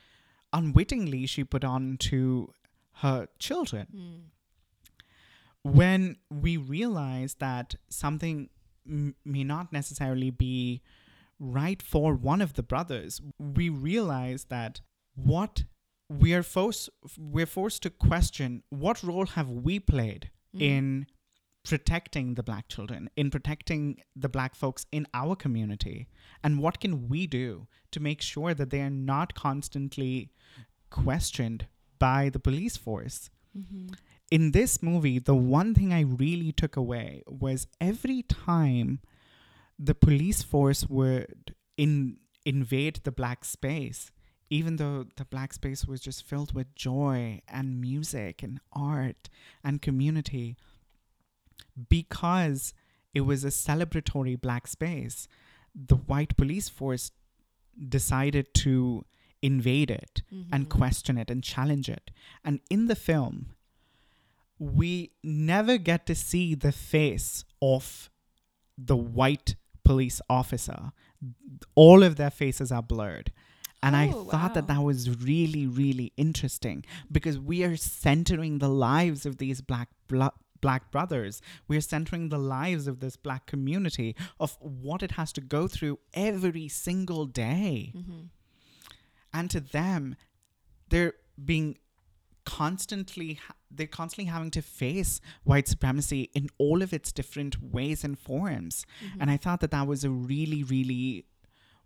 unwittingly 0.52 1.26
she 1.26 1.44
put 1.44 1.64
on 1.64 1.96
to 1.98 2.52
her 2.96 3.28
children. 3.38 3.86
Mm. 3.94 4.20
When 5.62 6.16
we 6.30 6.56
realize 6.56 7.34
that 7.34 7.76
something 7.88 8.50
m- 8.86 9.14
may 9.24 9.44
not 9.44 9.72
necessarily 9.72 10.30
be 10.30 10.82
right 11.38 11.80
for 11.80 12.14
one 12.14 12.40
of 12.40 12.54
the 12.54 12.62
brothers, 12.62 13.20
we 13.38 13.68
realize 13.68 14.44
that 14.44 14.80
what 15.14 15.64
we 16.08 16.34
are 16.34 16.42
forced 16.42 16.90
we're 17.16 17.46
forced 17.46 17.82
to 17.82 17.90
question 17.90 18.62
what 18.68 19.02
role 19.02 19.26
have 19.26 19.48
we 19.48 19.78
played 19.78 20.30
Mm. 20.54 20.60
in 20.60 21.06
protecting 21.64 22.34
the 22.34 22.42
black 22.42 22.68
children, 22.68 23.08
in 23.16 23.30
protecting 23.30 24.02
the 24.16 24.28
black 24.28 24.54
folks 24.54 24.86
in 24.92 25.06
our 25.14 25.36
community? 25.36 26.08
And 26.42 26.58
what 26.58 26.80
can 26.80 27.08
we 27.08 27.26
do 27.26 27.66
to 27.92 28.00
make 28.00 28.20
sure 28.20 28.54
that 28.54 28.70
they 28.70 28.80
are 28.80 28.90
not 28.90 29.34
constantly 29.34 30.30
questioned 30.90 31.66
by 31.98 32.28
the 32.28 32.40
police 32.40 32.76
force? 32.76 33.30
Mm-hmm. 33.56 33.94
In 34.30 34.52
this 34.52 34.82
movie, 34.82 35.18
the 35.18 35.34
one 35.34 35.74
thing 35.74 35.92
I 35.92 36.00
really 36.00 36.52
took 36.52 36.76
away 36.76 37.22
was 37.26 37.66
every 37.80 38.22
time 38.22 39.00
the 39.78 39.94
police 39.94 40.42
force 40.42 40.86
would 40.88 41.54
in, 41.76 42.16
invade 42.46 43.00
the 43.04 43.12
black 43.12 43.44
space, 43.44 44.10
even 44.48 44.76
though 44.76 45.06
the 45.16 45.24
black 45.24 45.52
space 45.52 45.86
was 45.86 46.00
just 46.00 46.24
filled 46.24 46.54
with 46.54 46.74
joy 46.74 47.40
and 47.48 47.80
music 47.80 48.42
and 48.42 48.60
art 48.72 49.28
and 49.62 49.82
community, 49.82 50.56
because 51.88 52.74
it 53.14 53.22
was 53.22 53.44
a 53.44 53.48
celebratory 53.48 54.40
black 54.40 54.66
space, 54.66 55.28
the 55.74 55.96
white 55.96 56.36
police 56.36 56.68
force 56.68 57.10
decided 57.88 58.52
to 58.54 59.04
invade 59.40 59.90
it 59.90 60.22
and 60.30 60.68
Mm-hmm. 60.68 60.78
question 60.78 61.18
it 61.18 61.30
and 61.30 61.42
challenge 61.42 61.88
it. 61.88 62.10
And 62.44 62.60
in 62.70 62.86
the 62.86 62.94
film, 62.94 63.54
we 64.58 65.12
never 65.22 65.78
get 65.78 66.06
to 66.06 66.14
see 66.14 66.54
the 66.54 66.72
face 66.72 67.44
of 67.60 68.10
the 68.78 68.96
white 68.96 69.56
police 69.84 70.20
officer. 70.30 70.92
All 71.74 72.02
of 72.02 72.16
their 72.16 72.30
faces 72.30 72.70
are 72.70 72.82
blurred. 72.82 73.32
And 73.82 73.96
I 73.96 74.12
Oh, 74.14 74.24
thought 74.24 74.54
that 74.54 74.68
that 74.68 74.80
was 74.82 75.10
really, 75.24 75.66
really 75.66 76.12
interesting 76.16 76.84
because 77.10 77.36
we 77.38 77.64
are 77.64 77.76
centering 77.76 78.58
the 78.58 78.68
lives 78.68 79.26
of 79.26 79.38
these 79.38 79.60
black 79.60 79.88
blo- 80.06 80.34
black 80.62 80.90
brothers. 80.90 81.42
We're 81.68 81.82
centering 81.82 82.30
the 82.30 82.38
lives 82.38 82.86
of 82.86 83.00
this 83.00 83.16
black 83.16 83.44
community 83.46 84.16
of 84.40 84.56
what 84.60 85.02
it 85.02 85.12
has 85.12 85.30
to 85.34 85.42
go 85.42 85.68
through 85.68 85.98
every 86.14 86.68
single 86.68 87.26
day 87.26 87.92
Mm-hmm. 87.94 88.22
and 89.34 89.50
to 89.50 89.60
them 89.60 90.16
they're 90.88 91.14
being 91.52 91.76
constantly 92.44 93.38
they're 93.70 93.86
constantly 93.86 94.30
having 94.30 94.50
to 94.50 94.60
face 94.62 95.20
white 95.44 95.66
supremacy 95.68 96.28
in 96.34 96.48
all 96.58 96.82
of 96.82 96.92
its 96.92 97.12
different 97.12 97.62
ways 97.62 98.04
and 98.04 98.18
forms 98.18 98.84
Mm-hmm. 99.04 99.20
and 99.20 99.30
i 99.30 99.36
thought 99.36 99.60
that 99.60 99.70
that 99.70 99.86
was 99.86 100.04
a 100.04 100.10
really 100.10 100.62
really 100.64 101.26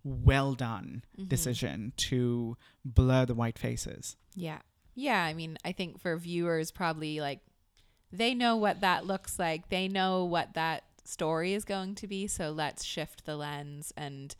well 0.03 0.53
done 0.55 1.03
Mhm. 1.19 1.29
decision 1.29 1.93
to 1.97 2.57
blur 2.85 3.25
the 3.25 3.33
white 3.35 3.59
faces 3.59 4.15
Yeah. 4.35 4.59
Yeah. 4.95 5.23
I 5.23 5.33
mean, 5.35 5.57
I 5.63 5.71
think 5.73 5.99
for 5.99 6.15
viewers, 6.17 6.71
probably 6.71 7.19
like 7.19 7.41
they 8.11 8.33
know 8.33 8.55
what 8.55 8.81
that 8.81 9.05
looks 9.05 9.37
like. 9.39 9.69
They 9.69 9.87
know 9.87 10.23
what 10.25 10.53
that 10.53 10.83
story 11.03 11.53
is 11.53 11.63
going 11.65 11.95
to 11.95 12.07
be. 12.07 12.27
So 12.27 12.51
let's 12.51 12.83
shift 12.83 13.25
the 13.25 13.35
lens 13.35 13.93
and 13.97 14.35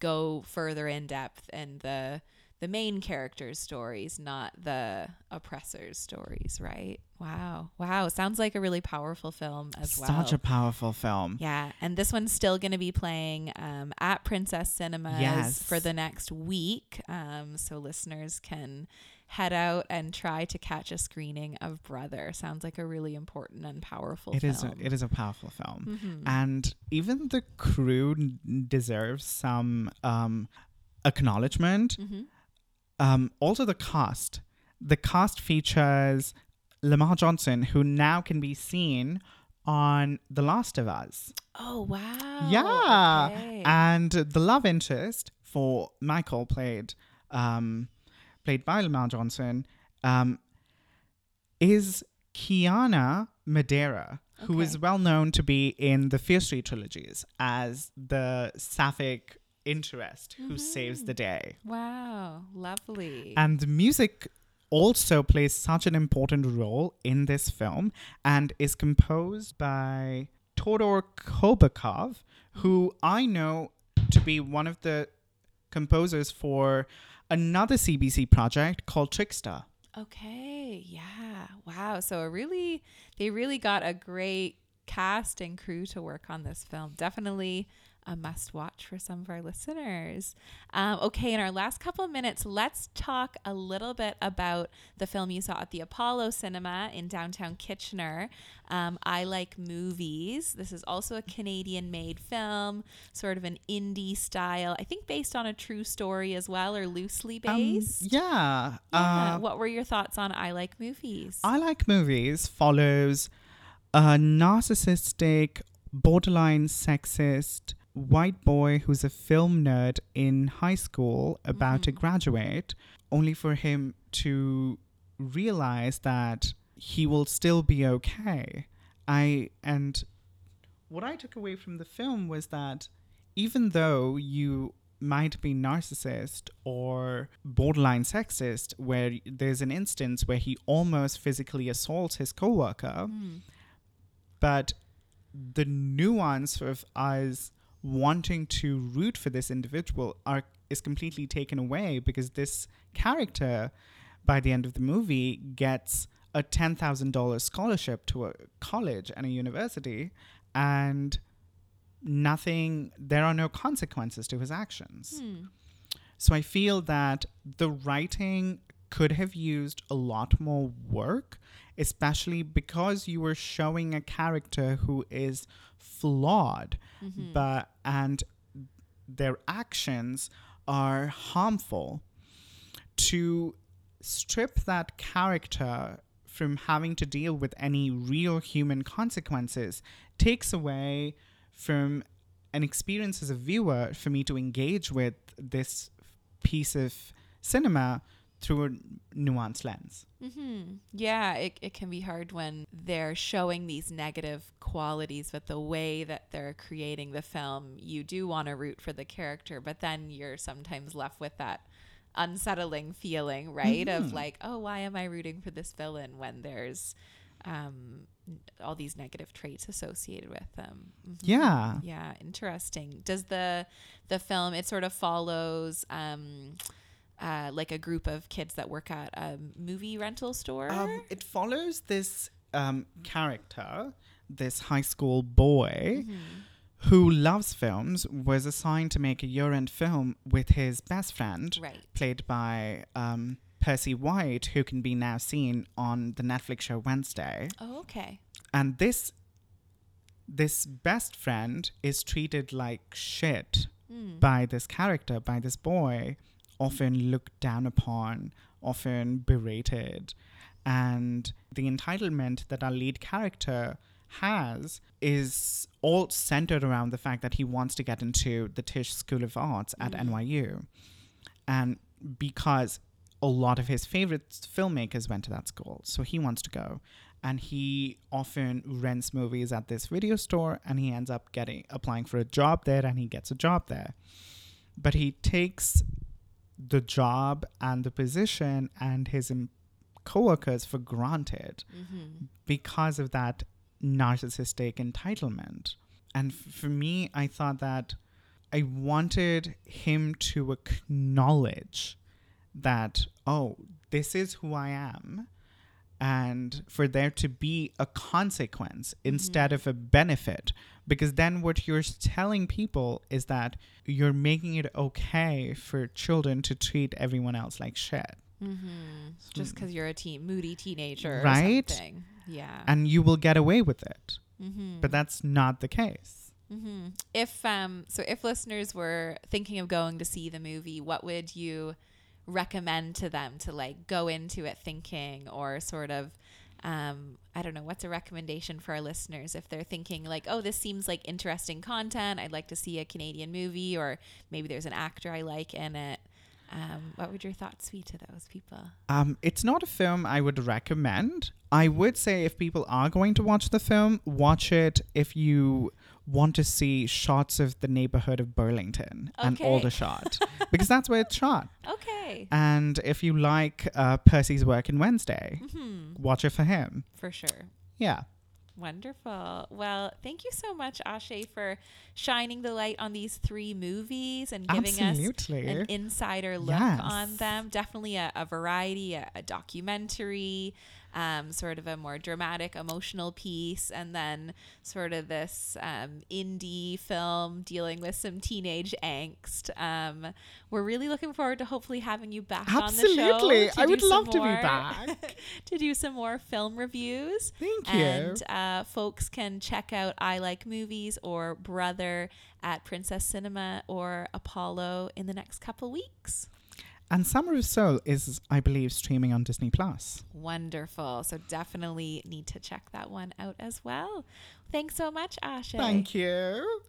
go 0.00 0.42
further 0.46 0.88
in 0.88 1.06
depth 1.06 1.48
in 1.52 1.78
the 1.82 2.22
the 2.60 2.68
main 2.68 3.00
characters' 3.00 3.58
stories, 3.58 4.18
not 4.18 4.52
the 4.62 5.08
oppressors' 5.30 5.96
stories, 5.96 6.58
right? 6.60 6.98
Wow. 7.18 7.70
Wow. 7.78 8.08
Sounds 8.08 8.38
like 8.38 8.54
a 8.54 8.60
really 8.60 8.82
powerful 8.82 9.32
film 9.32 9.70
as 9.80 9.96
well. 9.96 10.08
such 10.08 10.34
a 10.34 10.38
powerful 10.38 10.92
film 10.92 11.38
Yeah, 11.40 11.72
and 11.80 11.96
this 11.96 12.12
one's 12.12 12.32
still 12.32 12.58
going 12.58 12.72
to 12.72 12.78
be 12.78 12.92
playing 12.92 13.50
um, 13.56 13.94
at 13.98 14.24
Princess 14.24 14.70
Cinemas 14.70 15.20
Yes. 15.22 15.62
for 15.62 15.80
the 15.80 15.94
next 15.94 16.30
week. 16.30 17.00
Um, 17.08 17.56
so 17.56 17.78
listeners 17.78 18.38
can 18.40 18.88
head 19.34 19.52
out 19.52 19.86
and 19.88 20.12
try 20.12 20.44
to 20.44 20.58
catch 20.58 20.90
a 20.90 20.98
screening 20.98 21.54
of 21.60 21.80
Brother. 21.84 22.32
Sounds 22.32 22.64
like 22.64 22.78
a 22.78 22.84
really 22.84 23.14
important 23.14 23.64
and 23.64 23.80
powerful 23.80 24.32
It 24.34 24.40
film. 24.40 24.50
is. 24.52 24.64
A, 24.64 24.74
it 24.80 24.92
is 24.92 25.02
a 25.02 25.08
powerful 25.08 25.50
film, 25.50 26.00
Mhm. 26.02 26.22
and 26.26 26.74
even 26.90 27.28
the 27.28 27.42
crew 27.56 28.16
n- 28.18 28.40
deserves 28.66 29.24
some 29.24 29.90
um, 30.02 30.48
acknowledgement. 31.04 31.96
Mhm. 31.98 32.26
Um, 32.98 33.30
also, 33.40 33.64
the 33.64 33.74
cast. 33.74 34.40
The 34.80 34.96
cast 34.96 35.40
features 35.40 36.34
Lamar 36.82 37.14
Johnson, 37.14 37.62
who 37.62 37.84
now 37.84 38.20
can 38.20 38.40
be 38.40 38.54
seen 38.54 39.20
on 39.66 40.18
The 40.30 40.42
Last 40.42 40.78
of 40.78 40.88
Us. 40.88 41.32
Oh 41.54 41.82
wow! 41.82 42.48
yeah, 42.50 43.28
Okay. 43.30 43.62
and 43.64 44.10
the 44.10 44.40
love 44.40 44.64
interest 44.64 45.30
for 45.42 45.90
Michael 46.00 46.46
played 46.46 46.94
um, 47.30 47.88
played 48.44 48.64
by 48.64 48.80
Lamar 48.80 49.08
Johnson 49.08 49.66
um, 50.02 50.38
is 51.60 52.02
Kiana 52.34 53.28
Madeira, 53.46 54.20
who 54.46 54.60
is 54.60 54.78
well 54.78 54.98
known 54.98 55.32
to 55.32 55.42
be 55.42 55.68
in 55.78 56.08
the 56.08 56.18
Fear 56.18 56.40
Street 56.40 56.64
trilogies 56.64 57.24
as 57.38 57.90
the 57.96 58.52
sapphic 58.56 59.36
interest 59.64 60.34
who 60.48 60.56
saves 60.56 61.02
Mhm. 61.02 61.06
the 61.06 61.14
day. 61.14 61.56
wow, 61.64 62.44
lovely. 62.54 63.34
And 63.36 63.60
the 63.60 63.66
music 63.66 64.28
also 64.70 65.22
plays 65.22 65.52
such 65.52 65.86
an 65.86 65.94
important 65.94 66.46
role 66.46 66.94
in 67.04 67.26
this 67.26 67.50
film 67.50 67.92
and 68.24 68.52
is 68.58 68.74
composed 68.74 69.58
by 69.58 70.28
Todor 70.56 71.02
Kobakov, 71.16 72.22
who 72.62 72.94
I 73.02 73.26
know 73.26 73.72
to 74.12 74.20
be 74.20 74.40
one 74.40 74.66
of 74.66 74.80
the 74.80 75.08
composers 75.70 76.30
for 76.30 76.86
another 77.30 77.76
CBC 77.76 78.30
project 78.30 78.86
called 78.86 79.12
Trickster. 79.12 79.64
Okay, 79.96 80.84
yeah. 80.86 81.46
Wow. 81.66 82.00
So 82.00 82.22
really 82.24 82.82
they 83.18 83.30
really 83.30 83.58
got 83.58 83.84
a 83.84 83.94
great 83.94 84.56
cast 84.86 85.40
and 85.40 85.56
crew 85.56 85.86
to 85.86 86.02
work 86.02 86.24
on 86.28 86.42
this 86.42 86.64
film. 86.68 86.92
Definitely 86.96 87.68
a 88.06 88.16
must 88.16 88.52
watch 88.54 88.86
for 88.86 88.98
some 88.98 89.20
of 89.20 89.30
our 89.30 89.42
listeners. 89.42 90.34
Um, 90.72 90.98
okay, 91.00 91.32
in 91.34 91.40
our 91.40 91.50
last 91.50 91.80
couple 91.80 92.04
of 92.04 92.10
minutes, 92.10 92.44
let's 92.46 92.88
talk 92.94 93.36
a 93.44 93.54
little 93.54 93.94
bit 93.94 94.16
about 94.22 94.68
the 94.96 95.06
film 95.06 95.30
you 95.30 95.40
saw 95.40 95.60
at 95.60 95.70
the 95.70 95.80
Apollo 95.80 96.30
Cinema 96.30 96.90
in 96.92 97.08
downtown 97.08 97.56
Kitchener. 97.56 98.28
Um, 98.68 98.98
I 99.02 99.24
like 99.24 99.58
movies. 99.58 100.54
This 100.54 100.72
is 100.72 100.82
also 100.86 101.16
a 101.16 101.22
Canadian 101.22 101.90
made 101.90 102.18
film, 102.18 102.84
sort 103.12 103.36
of 103.36 103.44
an 103.44 103.58
indie 103.68 104.16
style, 104.16 104.74
I 104.78 104.84
think 104.84 105.06
based 105.06 105.36
on 105.36 105.46
a 105.46 105.52
true 105.52 105.84
story 105.84 106.34
as 106.34 106.48
well, 106.48 106.76
or 106.76 106.86
loosely 106.86 107.40
Um, 107.46 107.56
based. 107.56 108.10
yeah. 108.12 108.78
Yeah. 108.92 109.34
uh, 109.34 109.38
what 109.38 109.58
were 109.58 109.66
your 109.66 109.84
thoughts 109.84 110.16
on 110.18 110.32
I 110.32 110.52
Like 110.52 110.80
Movies? 110.80 111.38
I 111.44 111.58
Like 111.58 111.86
Movies 111.86 112.46
follows 112.46 113.28
a 113.92 114.16
narcissistic, 114.18 115.62
borderline 115.92 116.66
sexist 116.68 117.74
white 117.92 118.44
boy 118.44 118.78
who's 118.80 119.02
a 119.04 119.10
film 119.10 119.64
nerd 119.64 119.98
in 120.14 120.46
high 120.48 120.74
school 120.76 121.40
about 121.44 121.82
to 121.82 121.92
Mhm. 121.92 121.96
graduate, 121.96 122.74
only 123.10 123.34
for 123.34 123.54
him 123.54 123.94
to 124.12 124.78
realize 125.18 125.98
that 126.00 126.54
he 126.76 127.06
will 127.06 127.26
still 127.26 127.62
be 127.62 127.84
okay. 127.86 128.66
I 129.08 129.50
and 129.62 130.02
what 130.88 131.04
I 131.04 131.16
took 131.16 131.36
away 131.36 131.56
from 131.56 131.78
the 131.78 131.84
film 131.84 132.26
was 132.28 132.46
that 132.48 132.88
even 133.36 133.70
though 133.70 134.16
you 134.16 134.74
might 135.02 135.40
be 135.40 135.54
narcissist 135.54 136.50
or 136.64 137.28
borderline 137.44 138.02
sexist 138.02 138.74
where 138.78 139.18
there's 139.24 139.62
an 139.62 139.70
instance 139.72 140.26
where 140.28 140.36
he 140.38 140.56
almost 140.66 141.18
physically 141.18 141.68
assaults 141.68 142.16
his 142.16 142.32
coworker 142.32 143.06
Mm. 143.08 143.40
but 144.40 144.72
the 145.32 145.64
nuance 145.64 146.60
of 146.60 146.84
us 146.94 147.50
wanting 147.82 148.46
to 148.46 148.78
root 148.78 149.16
for 149.16 149.30
this 149.30 149.50
individual 149.50 150.16
are 150.26 150.42
is 150.68 150.80
completely 150.80 151.26
taken 151.26 151.58
away 151.58 151.98
because 151.98 152.30
this 152.30 152.68
character 152.94 153.70
by 154.24 154.38
the 154.38 154.52
end 154.52 154.64
of 154.66 154.74
the 154.74 154.80
movie 154.80 155.36
gets 155.56 156.06
a 156.32 156.42
$10,000 156.44 157.40
scholarship 157.40 158.06
to 158.06 158.26
a 158.26 158.32
college 158.60 159.10
and 159.16 159.26
a 159.26 159.28
university 159.28 160.12
and 160.54 161.18
nothing 162.02 162.92
there 162.98 163.24
are 163.24 163.34
no 163.34 163.48
consequences 163.48 164.26
to 164.28 164.38
his 164.38 164.50
actions 164.50 165.20
Hmm. 165.22 165.44
so 166.16 166.34
I 166.34 166.42
feel 166.42 166.80
that 166.82 167.24
the 167.58 167.70
writing 167.70 168.60
could 168.90 169.12
have 169.12 169.34
used 169.34 169.82
a 169.90 169.94
lot 169.94 170.40
more 170.40 170.72
work. 170.90 171.38
especially 171.78 172.42
because 172.42 173.08
you 173.08 173.20
were 173.22 173.34
showing 173.34 173.94
a 173.94 174.00
character 174.02 174.76
who 174.84 175.04
is 175.10 175.46
flawed, 175.78 176.76
Mm-hmm. 177.02 177.32
but 177.32 177.70
and 177.84 178.22
their 179.08 179.38
actions 179.48 180.28
are 180.68 181.06
harmful. 181.06 182.02
To 182.96 183.54
strip 184.02 184.60
that 184.66 184.96
character 184.98 186.00
from 186.26 186.56
having 186.58 186.94
to 186.96 187.06
deal 187.06 187.34
with 187.34 187.54
any 187.56 187.90
real 187.90 188.38
human 188.40 188.82
consequences 188.82 189.82
takes 190.18 190.52
away 190.52 191.14
from 191.52 192.04
an 192.52 192.62
experience 192.62 193.22
as 193.22 193.30
a 193.30 193.34
viewer 193.34 193.92
for 193.94 194.10
me 194.10 194.22
to 194.24 194.36
engage 194.36 194.92
with 194.92 195.14
this 195.38 195.90
piece 196.44 196.74
of 196.76 196.94
cinema 197.40 198.02
through 198.40 198.64
a 198.64 198.68
nuanced 199.16 199.64
lens. 199.64 200.06
Mm-hmm. 200.22 200.74
Yeah, 200.92 201.34
it, 201.34 201.58
it 201.60 201.74
can 201.74 201.90
be 201.90 202.00
hard 202.00 202.32
when 202.32 202.66
they're 202.72 203.14
showing 203.14 203.66
these 203.66 203.90
negative 203.92 204.42
qualities, 204.60 205.30
but 205.30 205.46
the 205.46 205.60
way 205.60 206.04
that 206.04 206.30
they're 206.30 206.54
creating 206.54 207.12
the 207.12 207.22
film, 207.22 207.74
you 207.76 208.02
do 208.04 208.26
want 208.26 208.48
to 208.48 208.56
root 208.56 208.80
for 208.80 208.92
the 208.92 209.04
character, 209.04 209.60
but 209.60 209.80
then 209.80 210.10
you're 210.10 210.36
sometimes 210.36 210.94
left 210.94 211.20
with 211.20 211.36
that 211.38 211.60
unsettling 212.16 212.92
feeling, 212.92 213.52
right? 213.52 213.88
Of 213.88 214.04
Mhm. 214.06 214.12
like, 214.12 214.36
oh, 214.40 214.58
why 214.58 214.80
am 214.80 214.96
I 214.96 215.04
rooting 215.04 215.40
for 215.40 215.50
this 215.50 215.72
villain 215.72 216.18
when 216.18 216.42
there's 216.42 216.94
um, 217.44 218.06
all 218.60 218.74
these 218.74 218.96
negative 218.96 219.32
traits 219.32 219.68
associated 219.68 220.28
with 220.28 220.52
them? 220.56 220.92
Mhm. 221.08 221.18
Yeah. 221.22 221.80
Yeah, 221.82 222.14
interesting. 222.20 223.02
Does 223.04 223.24
the 223.24 223.66
the 224.08 224.18
film 224.18 224.54
it 224.54 224.66
sort 224.66 224.82
of 224.84 224.92
follows 224.92 225.84
um 225.88 226.56
uh, 227.20 227.50
like 227.52 227.70
a 227.72 227.78
group 227.78 228.06
of 228.06 228.28
kids 228.28 228.54
that 228.54 228.68
work 228.68 228.90
at 228.90 229.10
a 229.14 229.38
movie 229.56 229.98
rental 229.98 230.32
store? 230.34 230.70
Um, 230.72 231.02
it 231.10 231.22
follows 231.22 231.82
this 231.86 232.30
um, 232.52 232.86
character, 233.04 233.92
this 234.28 234.60
high 234.62 234.80
school 234.80 235.22
boy 235.22 236.04
Mhm. 236.06 236.18
who 236.88 237.08
loves 237.10 237.52
films, 237.54 238.06
was 238.08 238.46
assigned 238.46 238.90
to 238.92 238.98
make 238.98 239.22
a 239.22 239.26
year 239.26 239.52
end 239.52 239.70
film 239.70 240.16
with 240.24 240.50
his 240.50 240.80
best 240.80 241.12
friend, 241.12 241.56
Right. 241.60 241.80
played 241.94 242.26
by 242.26 242.84
um, 242.96 243.38
Percy 243.60 243.94
White, 243.94 244.46
who 244.54 244.64
can 244.64 244.80
be 244.82 244.94
now 244.94 245.18
seen 245.18 245.66
on 245.76 246.14
the 246.14 246.22
Netflix 246.22 246.62
show 246.62 246.78
Wednesday. 246.78 247.48
Oh, 247.60 247.80
okay. 247.80 248.20
And 248.52 248.78
this 248.78 249.12
this 250.32 250.64
best 250.64 251.16
friend 251.16 251.70
is 251.82 252.02
treated 252.04 252.52
like 252.52 252.94
shit 252.94 253.66
Mm. 253.92 254.20
by 254.20 254.46
this 254.46 254.66
character, 254.68 255.18
by 255.18 255.40
this 255.40 255.56
boy, 255.56 256.16
often 256.60 257.10
looked 257.10 257.40
down 257.40 257.66
upon, 257.66 258.32
often 258.62 259.18
berated. 259.18 260.14
And 260.64 261.32
the 261.50 261.68
entitlement 261.68 262.46
that 262.48 262.62
our 262.62 262.70
lead 262.70 263.00
character 263.00 263.78
has 264.20 264.80
is 265.00 265.66
all 265.80 266.10
centered 266.10 266.62
around 266.62 266.90
the 266.90 266.98
fact 266.98 267.22
that 267.22 267.34
he 267.34 267.44
wants 267.44 267.74
to 267.76 267.82
get 267.82 268.02
into 268.02 268.48
the 268.54 268.62
Tisch 268.62 268.92
School 268.92 269.24
of 269.24 269.36
Arts 269.36 269.74
at 269.80 269.92
Mm. 269.92 270.00
NYU. 270.00 270.66
And 271.48 271.78
because 272.18 272.80
a 273.22 273.26
lot 273.26 273.58
of 273.58 273.68
his 273.68 273.84
favorite 273.84 274.28
filmmakers 274.30 275.08
went 275.08 275.24
to 275.24 275.30
that 275.30 275.48
school, 275.48 275.80
so 275.84 276.02
he 276.02 276.18
wants 276.18 276.42
to 276.42 276.50
go. 276.50 276.80
And 277.22 277.38
he 277.38 277.98
often 278.10 278.62
rents 278.66 279.12
movies 279.12 279.52
at 279.52 279.68
this 279.68 279.86
video 279.86 280.16
store 280.16 280.60
and 280.64 280.80
he 280.80 280.90
ends 280.90 281.10
up 281.10 281.32
getting 281.32 281.64
applying 281.70 282.06
for 282.06 282.18
a 282.18 282.24
job 282.24 282.64
there 282.64 282.84
and 282.84 282.98
he 282.98 283.06
gets 283.06 283.30
a 283.30 283.34
job 283.34 283.68
there. 283.68 283.94
But 284.76 284.94
he 284.94 285.12
takes 285.12 285.82
the 286.68 286.80
job 286.80 287.44
and 287.60 287.84
the 287.84 287.90
position 287.90 288.70
and 288.80 289.08
his 289.08 289.30
em- 289.30 289.48
coworkers 290.04 290.64
for 290.64 290.78
granted 290.78 291.64
Mm-hmm. 291.74 292.24
because 292.46 292.98
of 292.98 293.10
that 293.12 293.42
narcissistic 293.82 294.74
entitlement. 294.74 295.74
And 296.14 296.32
f- 296.32 296.52
for 296.54 296.68
me, 296.68 297.10
I 297.14 297.26
thought 297.26 297.60
that 297.60 297.94
I 298.52 298.62
wanted 298.62 299.54
him 299.64 300.14
to 300.16 300.52
acknowledge 300.52 301.96
that, 302.54 303.06
oh, 303.26 303.56
this 303.90 304.14
is 304.14 304.34
who 304.34 304.54
I 304.54 304.70
am. 304.70 305.28
And 306.00 306.62
for 306.68 306.88
there 306.88 307.10
to 307.10 307.28
be 307.28 307.72
a 307.78 307.86
consequence 307.86 308.94
instead 309.04 309.52
of 309.52 309.66
a 309.66 309.72
benefit. 309.72 310.52
Because 310.90 311.14
then 311.14 311.40
what 311.40 311.68
you're 311.68 311.82
telling 311.82 312.48
people 312.48 313.02
is 313.08 313.26
that 313.26 313.54
you're 313.86 314.12
making 314.12 314.56
it 314.56 314.66
okay 314.74 315.54
for 315.54 315.86
children 315.86 316.42
to 316.42 316.54
treat 316.56 316.92
everyone 316.96 317.36
else 317.36 317.60
like 317.60 317.76
shit. 317.76 318.16
Mm-hmm. 318.42 319.10
Just 319.32 319.54
because 319.54 319.72
you're 319.72 319.86
a 319.86 319.94
teen, 319.94 320.26
moody 320.26 320.56
teenager, 320.56 321.22
Right? 321.24 321.70
Or 321.70 321.72
something. 321.72 322.04
Yeah. 322.26 322.62
And 322.66 322.88
you 322.88 323.02
will 323.02 323.16
get 323.16 323.36
away 323.36 323.62
with 323.62 323.84
it. 323.84 324.18
mm-hmm. 324.42 324.80
But 324.80 324.90
that's 324.90 325.22
not 325.22 325.60
the 325.60 325.68
case. 325.68 326.32
Mm-hmm. 326.52 326.88
If 327.14 327.44
um, 327.44 327.84
so, 327.88 328.02
if 328.08 328.24
listeners 328.24 328.74
were 328.74 329.16
thinking 329.30 329.60
of 329.60 329.68
going 329.68 329.98
to 329.98 330.04
see 330.04 330.28
the 330.28 330.40
movie, 330.40 330.80
what 330.80 331.04
would 331.04 331.36
you 331.36 331.76
recommend 332.26 332.96
to 332.96 333.08
them 333.08 333.34
to 333.40 333.52
like 333.52 333.86
go 333.86 334.08
into 334.08 334.44
it 334.44 334.58
thinking, 334.58 335.28
or 335.28 335.60
sort 335.60 335.92
of, 335.92 336.10
um, 336.62 337.18
I 337.34 337.42
don't 337.42 337.54
know, 337.54 337.62
what's 337.62 337.84
a 337.84 337.88
recommendation 337.88 338.60
for 338.60 338.74
our 338.74 338.80
listeners 338.80 339.34
if 339.34 339.48
they're 339.48 339.62
thinking 339.62 340.04
like, 340.04 340.26
oh, 340.28 340.40
this 340.40 340.56
seems 340.56 340.86
like 340.88 341.00
interesting 341.08 341.60
content, 341.60 342.20
I'd 342.20 342.32
like 342.32 342.48
to 342.48 342.56
see 342.56 342.78
a 342.78 342.84
Canadian 342.84 343.32
movie, 343.32 343.76
or 343.76 343.98
maybe 344.30 344.48
there's 344.48 344.66
an 344.66 344.72
actor 344.72 345.10
I 345.12 345.22
like 345.22 345.54
in 345.54 345.76
it. 345.76 346.00
Um, 346.52 346.92
what 346.96 347.12
would 347.12 347.22
your 347.22 347.32
thoughts 347.32 347.70
be 347.70 347.80
to 347.82 347.96
those 348.10 348.26
people? 348.28 348.58
Um, 348.88 349.16
it's 349.22 349.44
not 349.44 349.62
a 349.62 349.66
film 349.66 350.04
I 350.04 350.20
would 350.20 350.44
recommend. 350.44 351.30
I 351.52 351.68
would 351.68 351.96
say 351.96 352.24
if 352.24 352.36
people 352.36 352.66
are 352.68 352.90
going 352.90 353.14
to 353.14 353.22
watch 353.22 353.50
the 353.50 353.60
film, 353.60 354.00
watch 354.04 354.50
it 354.50 354.80
if 354.92 355.14
you 355.14 355.72
want 356.08 356.34
to 356.34 356.42
see 356.42 356.86
shots 356.88 357.38
of 357.38 357.58
the 357.60 357.68
neighborhood 357.68 358.18
of 358.18 358.34
Burlington 358.34 359.12
and 359.16 359.36
Okay. 359.40 359.48
Aldershot, 359.48 360.18
because 360.50 360.66
that's 360.66 360.88
where 360.88 361.00
it's 361.02 361.14
shot. 361.14 361.48
Okay. 361.68 361.99
And 362.30 362.78
if 362.84 363.02
you 363.02 363.16
like 363.18 363.68
uh, 363.74 363.96
Percy's 363.98 364.44
work 364.44 364.68
in 364.68 364.78
Wednesday, 364.78 365.40
Mm-hmm. 365.42 366.02
watch 366.02 366.24
it 366.24 366.30
for 366.30 366.44
him. 366.44 366.84
For 366.96 367.10
sure. 367.10 367.48
Yeah. 367.78 368.02
Wonderful. 368.56 369.46
Well, 369.50 369.90
thank 370.02 370.24
you 370.24 370.30
so 370.32 370.52
much, 370.52 370.82
Aashay, 370.86 371.26
for 371.28 371.56
shining 371.94 372.42
the 372.42 372.52
light 372.52 372.76
on 372.78 372.92
these 372.92 373.16
three 373.16 373.54
movies 373.54 374.32
and 374.32 374.46
giving 374.46 374.74
us 374.82 375.28
an 375.30 375.64
insider 375.70 376.38
look 376.38 376.58
Yes. 376.58 376.80
on 376.82 377.16
them. 377.16 377.48
Definitely 377.48 377.96
a, 377.96 378.12
a 378.14 378.26
variety, 378.26 378.94
a, 378.94 379.10
a 379.14 379.22
documentary, 379.22 380.54
um, 380.94 381.32
sort 381.32 381.58
of 381.58 381.66
a 381.66 381.76
more 381.76 381.98
dramatic, 381.98 382.56
emotional 382.56 383.12
piece, 383.12 383.70
and 383.70 383.94
then 383.94 384.34
sort 384.62 384.92
of 384.92 385.08
this 385.08 385.56
um, 385.60 386.02
indie 386.10 386.78
film 386.78 387.42
dealing 387.42 387.80
with 387.80 387.94
some 387.94 388.20
teenage 388.20 388.74
angst. 388.82 389.50
Um, 389.60 390.14
we're 390.50 390.62
really 390.62 390.88
looking 390.88 391.12
forward 391.12 391.38
to 391.38 391.44
hopefully 391.44 391.80
having 391.80 392.12
you 392.12 392.22
back 392.22 392.52
on 392.52 392.74
the 392.74 392.82
show. 392.94 393.14
Absolutely. 393.14 393.50
I 393.56 393.66
would 393.66 393.82
love 393.82 394.10
to 394.10 394.18
be 394.18 394.18
back. 394.18 395.16
to 395.46 395.58
do 395.58 395.74
some 395.74 395.94
more 395.94 396.18
film 396.18 396.56
reviews. 396.56 397.32
Thank 397.38 397.72
you. 397.72 397.80
And 397.80 398.22
uh, 398.28 398.64
folks 398.64 399.08
can 399.08 399.40
check 399.40 399.72
out 399.72 399.94
I 399.98 400.18
Like 400.18 400.46
Movies 400.46 400.98
or 401.02 401.34
Brother 401.34 402.10
at 402.42 402.64
Princess 402.64 403.04
Cinema 403.04 403.62
or 403.66 404.08
Apollo 404.14 404.90
in 404.96 405.06
the 405.06 405.14
next 405.14 405.40
couple 405.40 405.70
weeks. 405.70 406.28
And 406.90 407.06
Summer 407.06 407.34
of 407.34 407.44
Soul 407.44 407.80
is, 407.84 408.20
I 408.30 408.40
believe, 408.40 408.72
streaming 408.72 409.12
on 409.12 409.22
Disney 409.22 409.48
Plus. 409.50 410.02
Wonderful. 410.12 411.04
So 411.04 411.18
definitely 411.28 412.02
need 412.04 412.26
to 412.28 412.40
check 412.40 412.70
that 412.72 412.90
one 412.90 413.14
out 413.18 413.36
as 413.38 413.62
well. 413.64 414.04
Thanks 414.50 414.74
so 414.74 414.90
much, 414.90 415.16
Aashay. 415.22 415.58
Thank 415.58 415.94
you. 415.94 416.60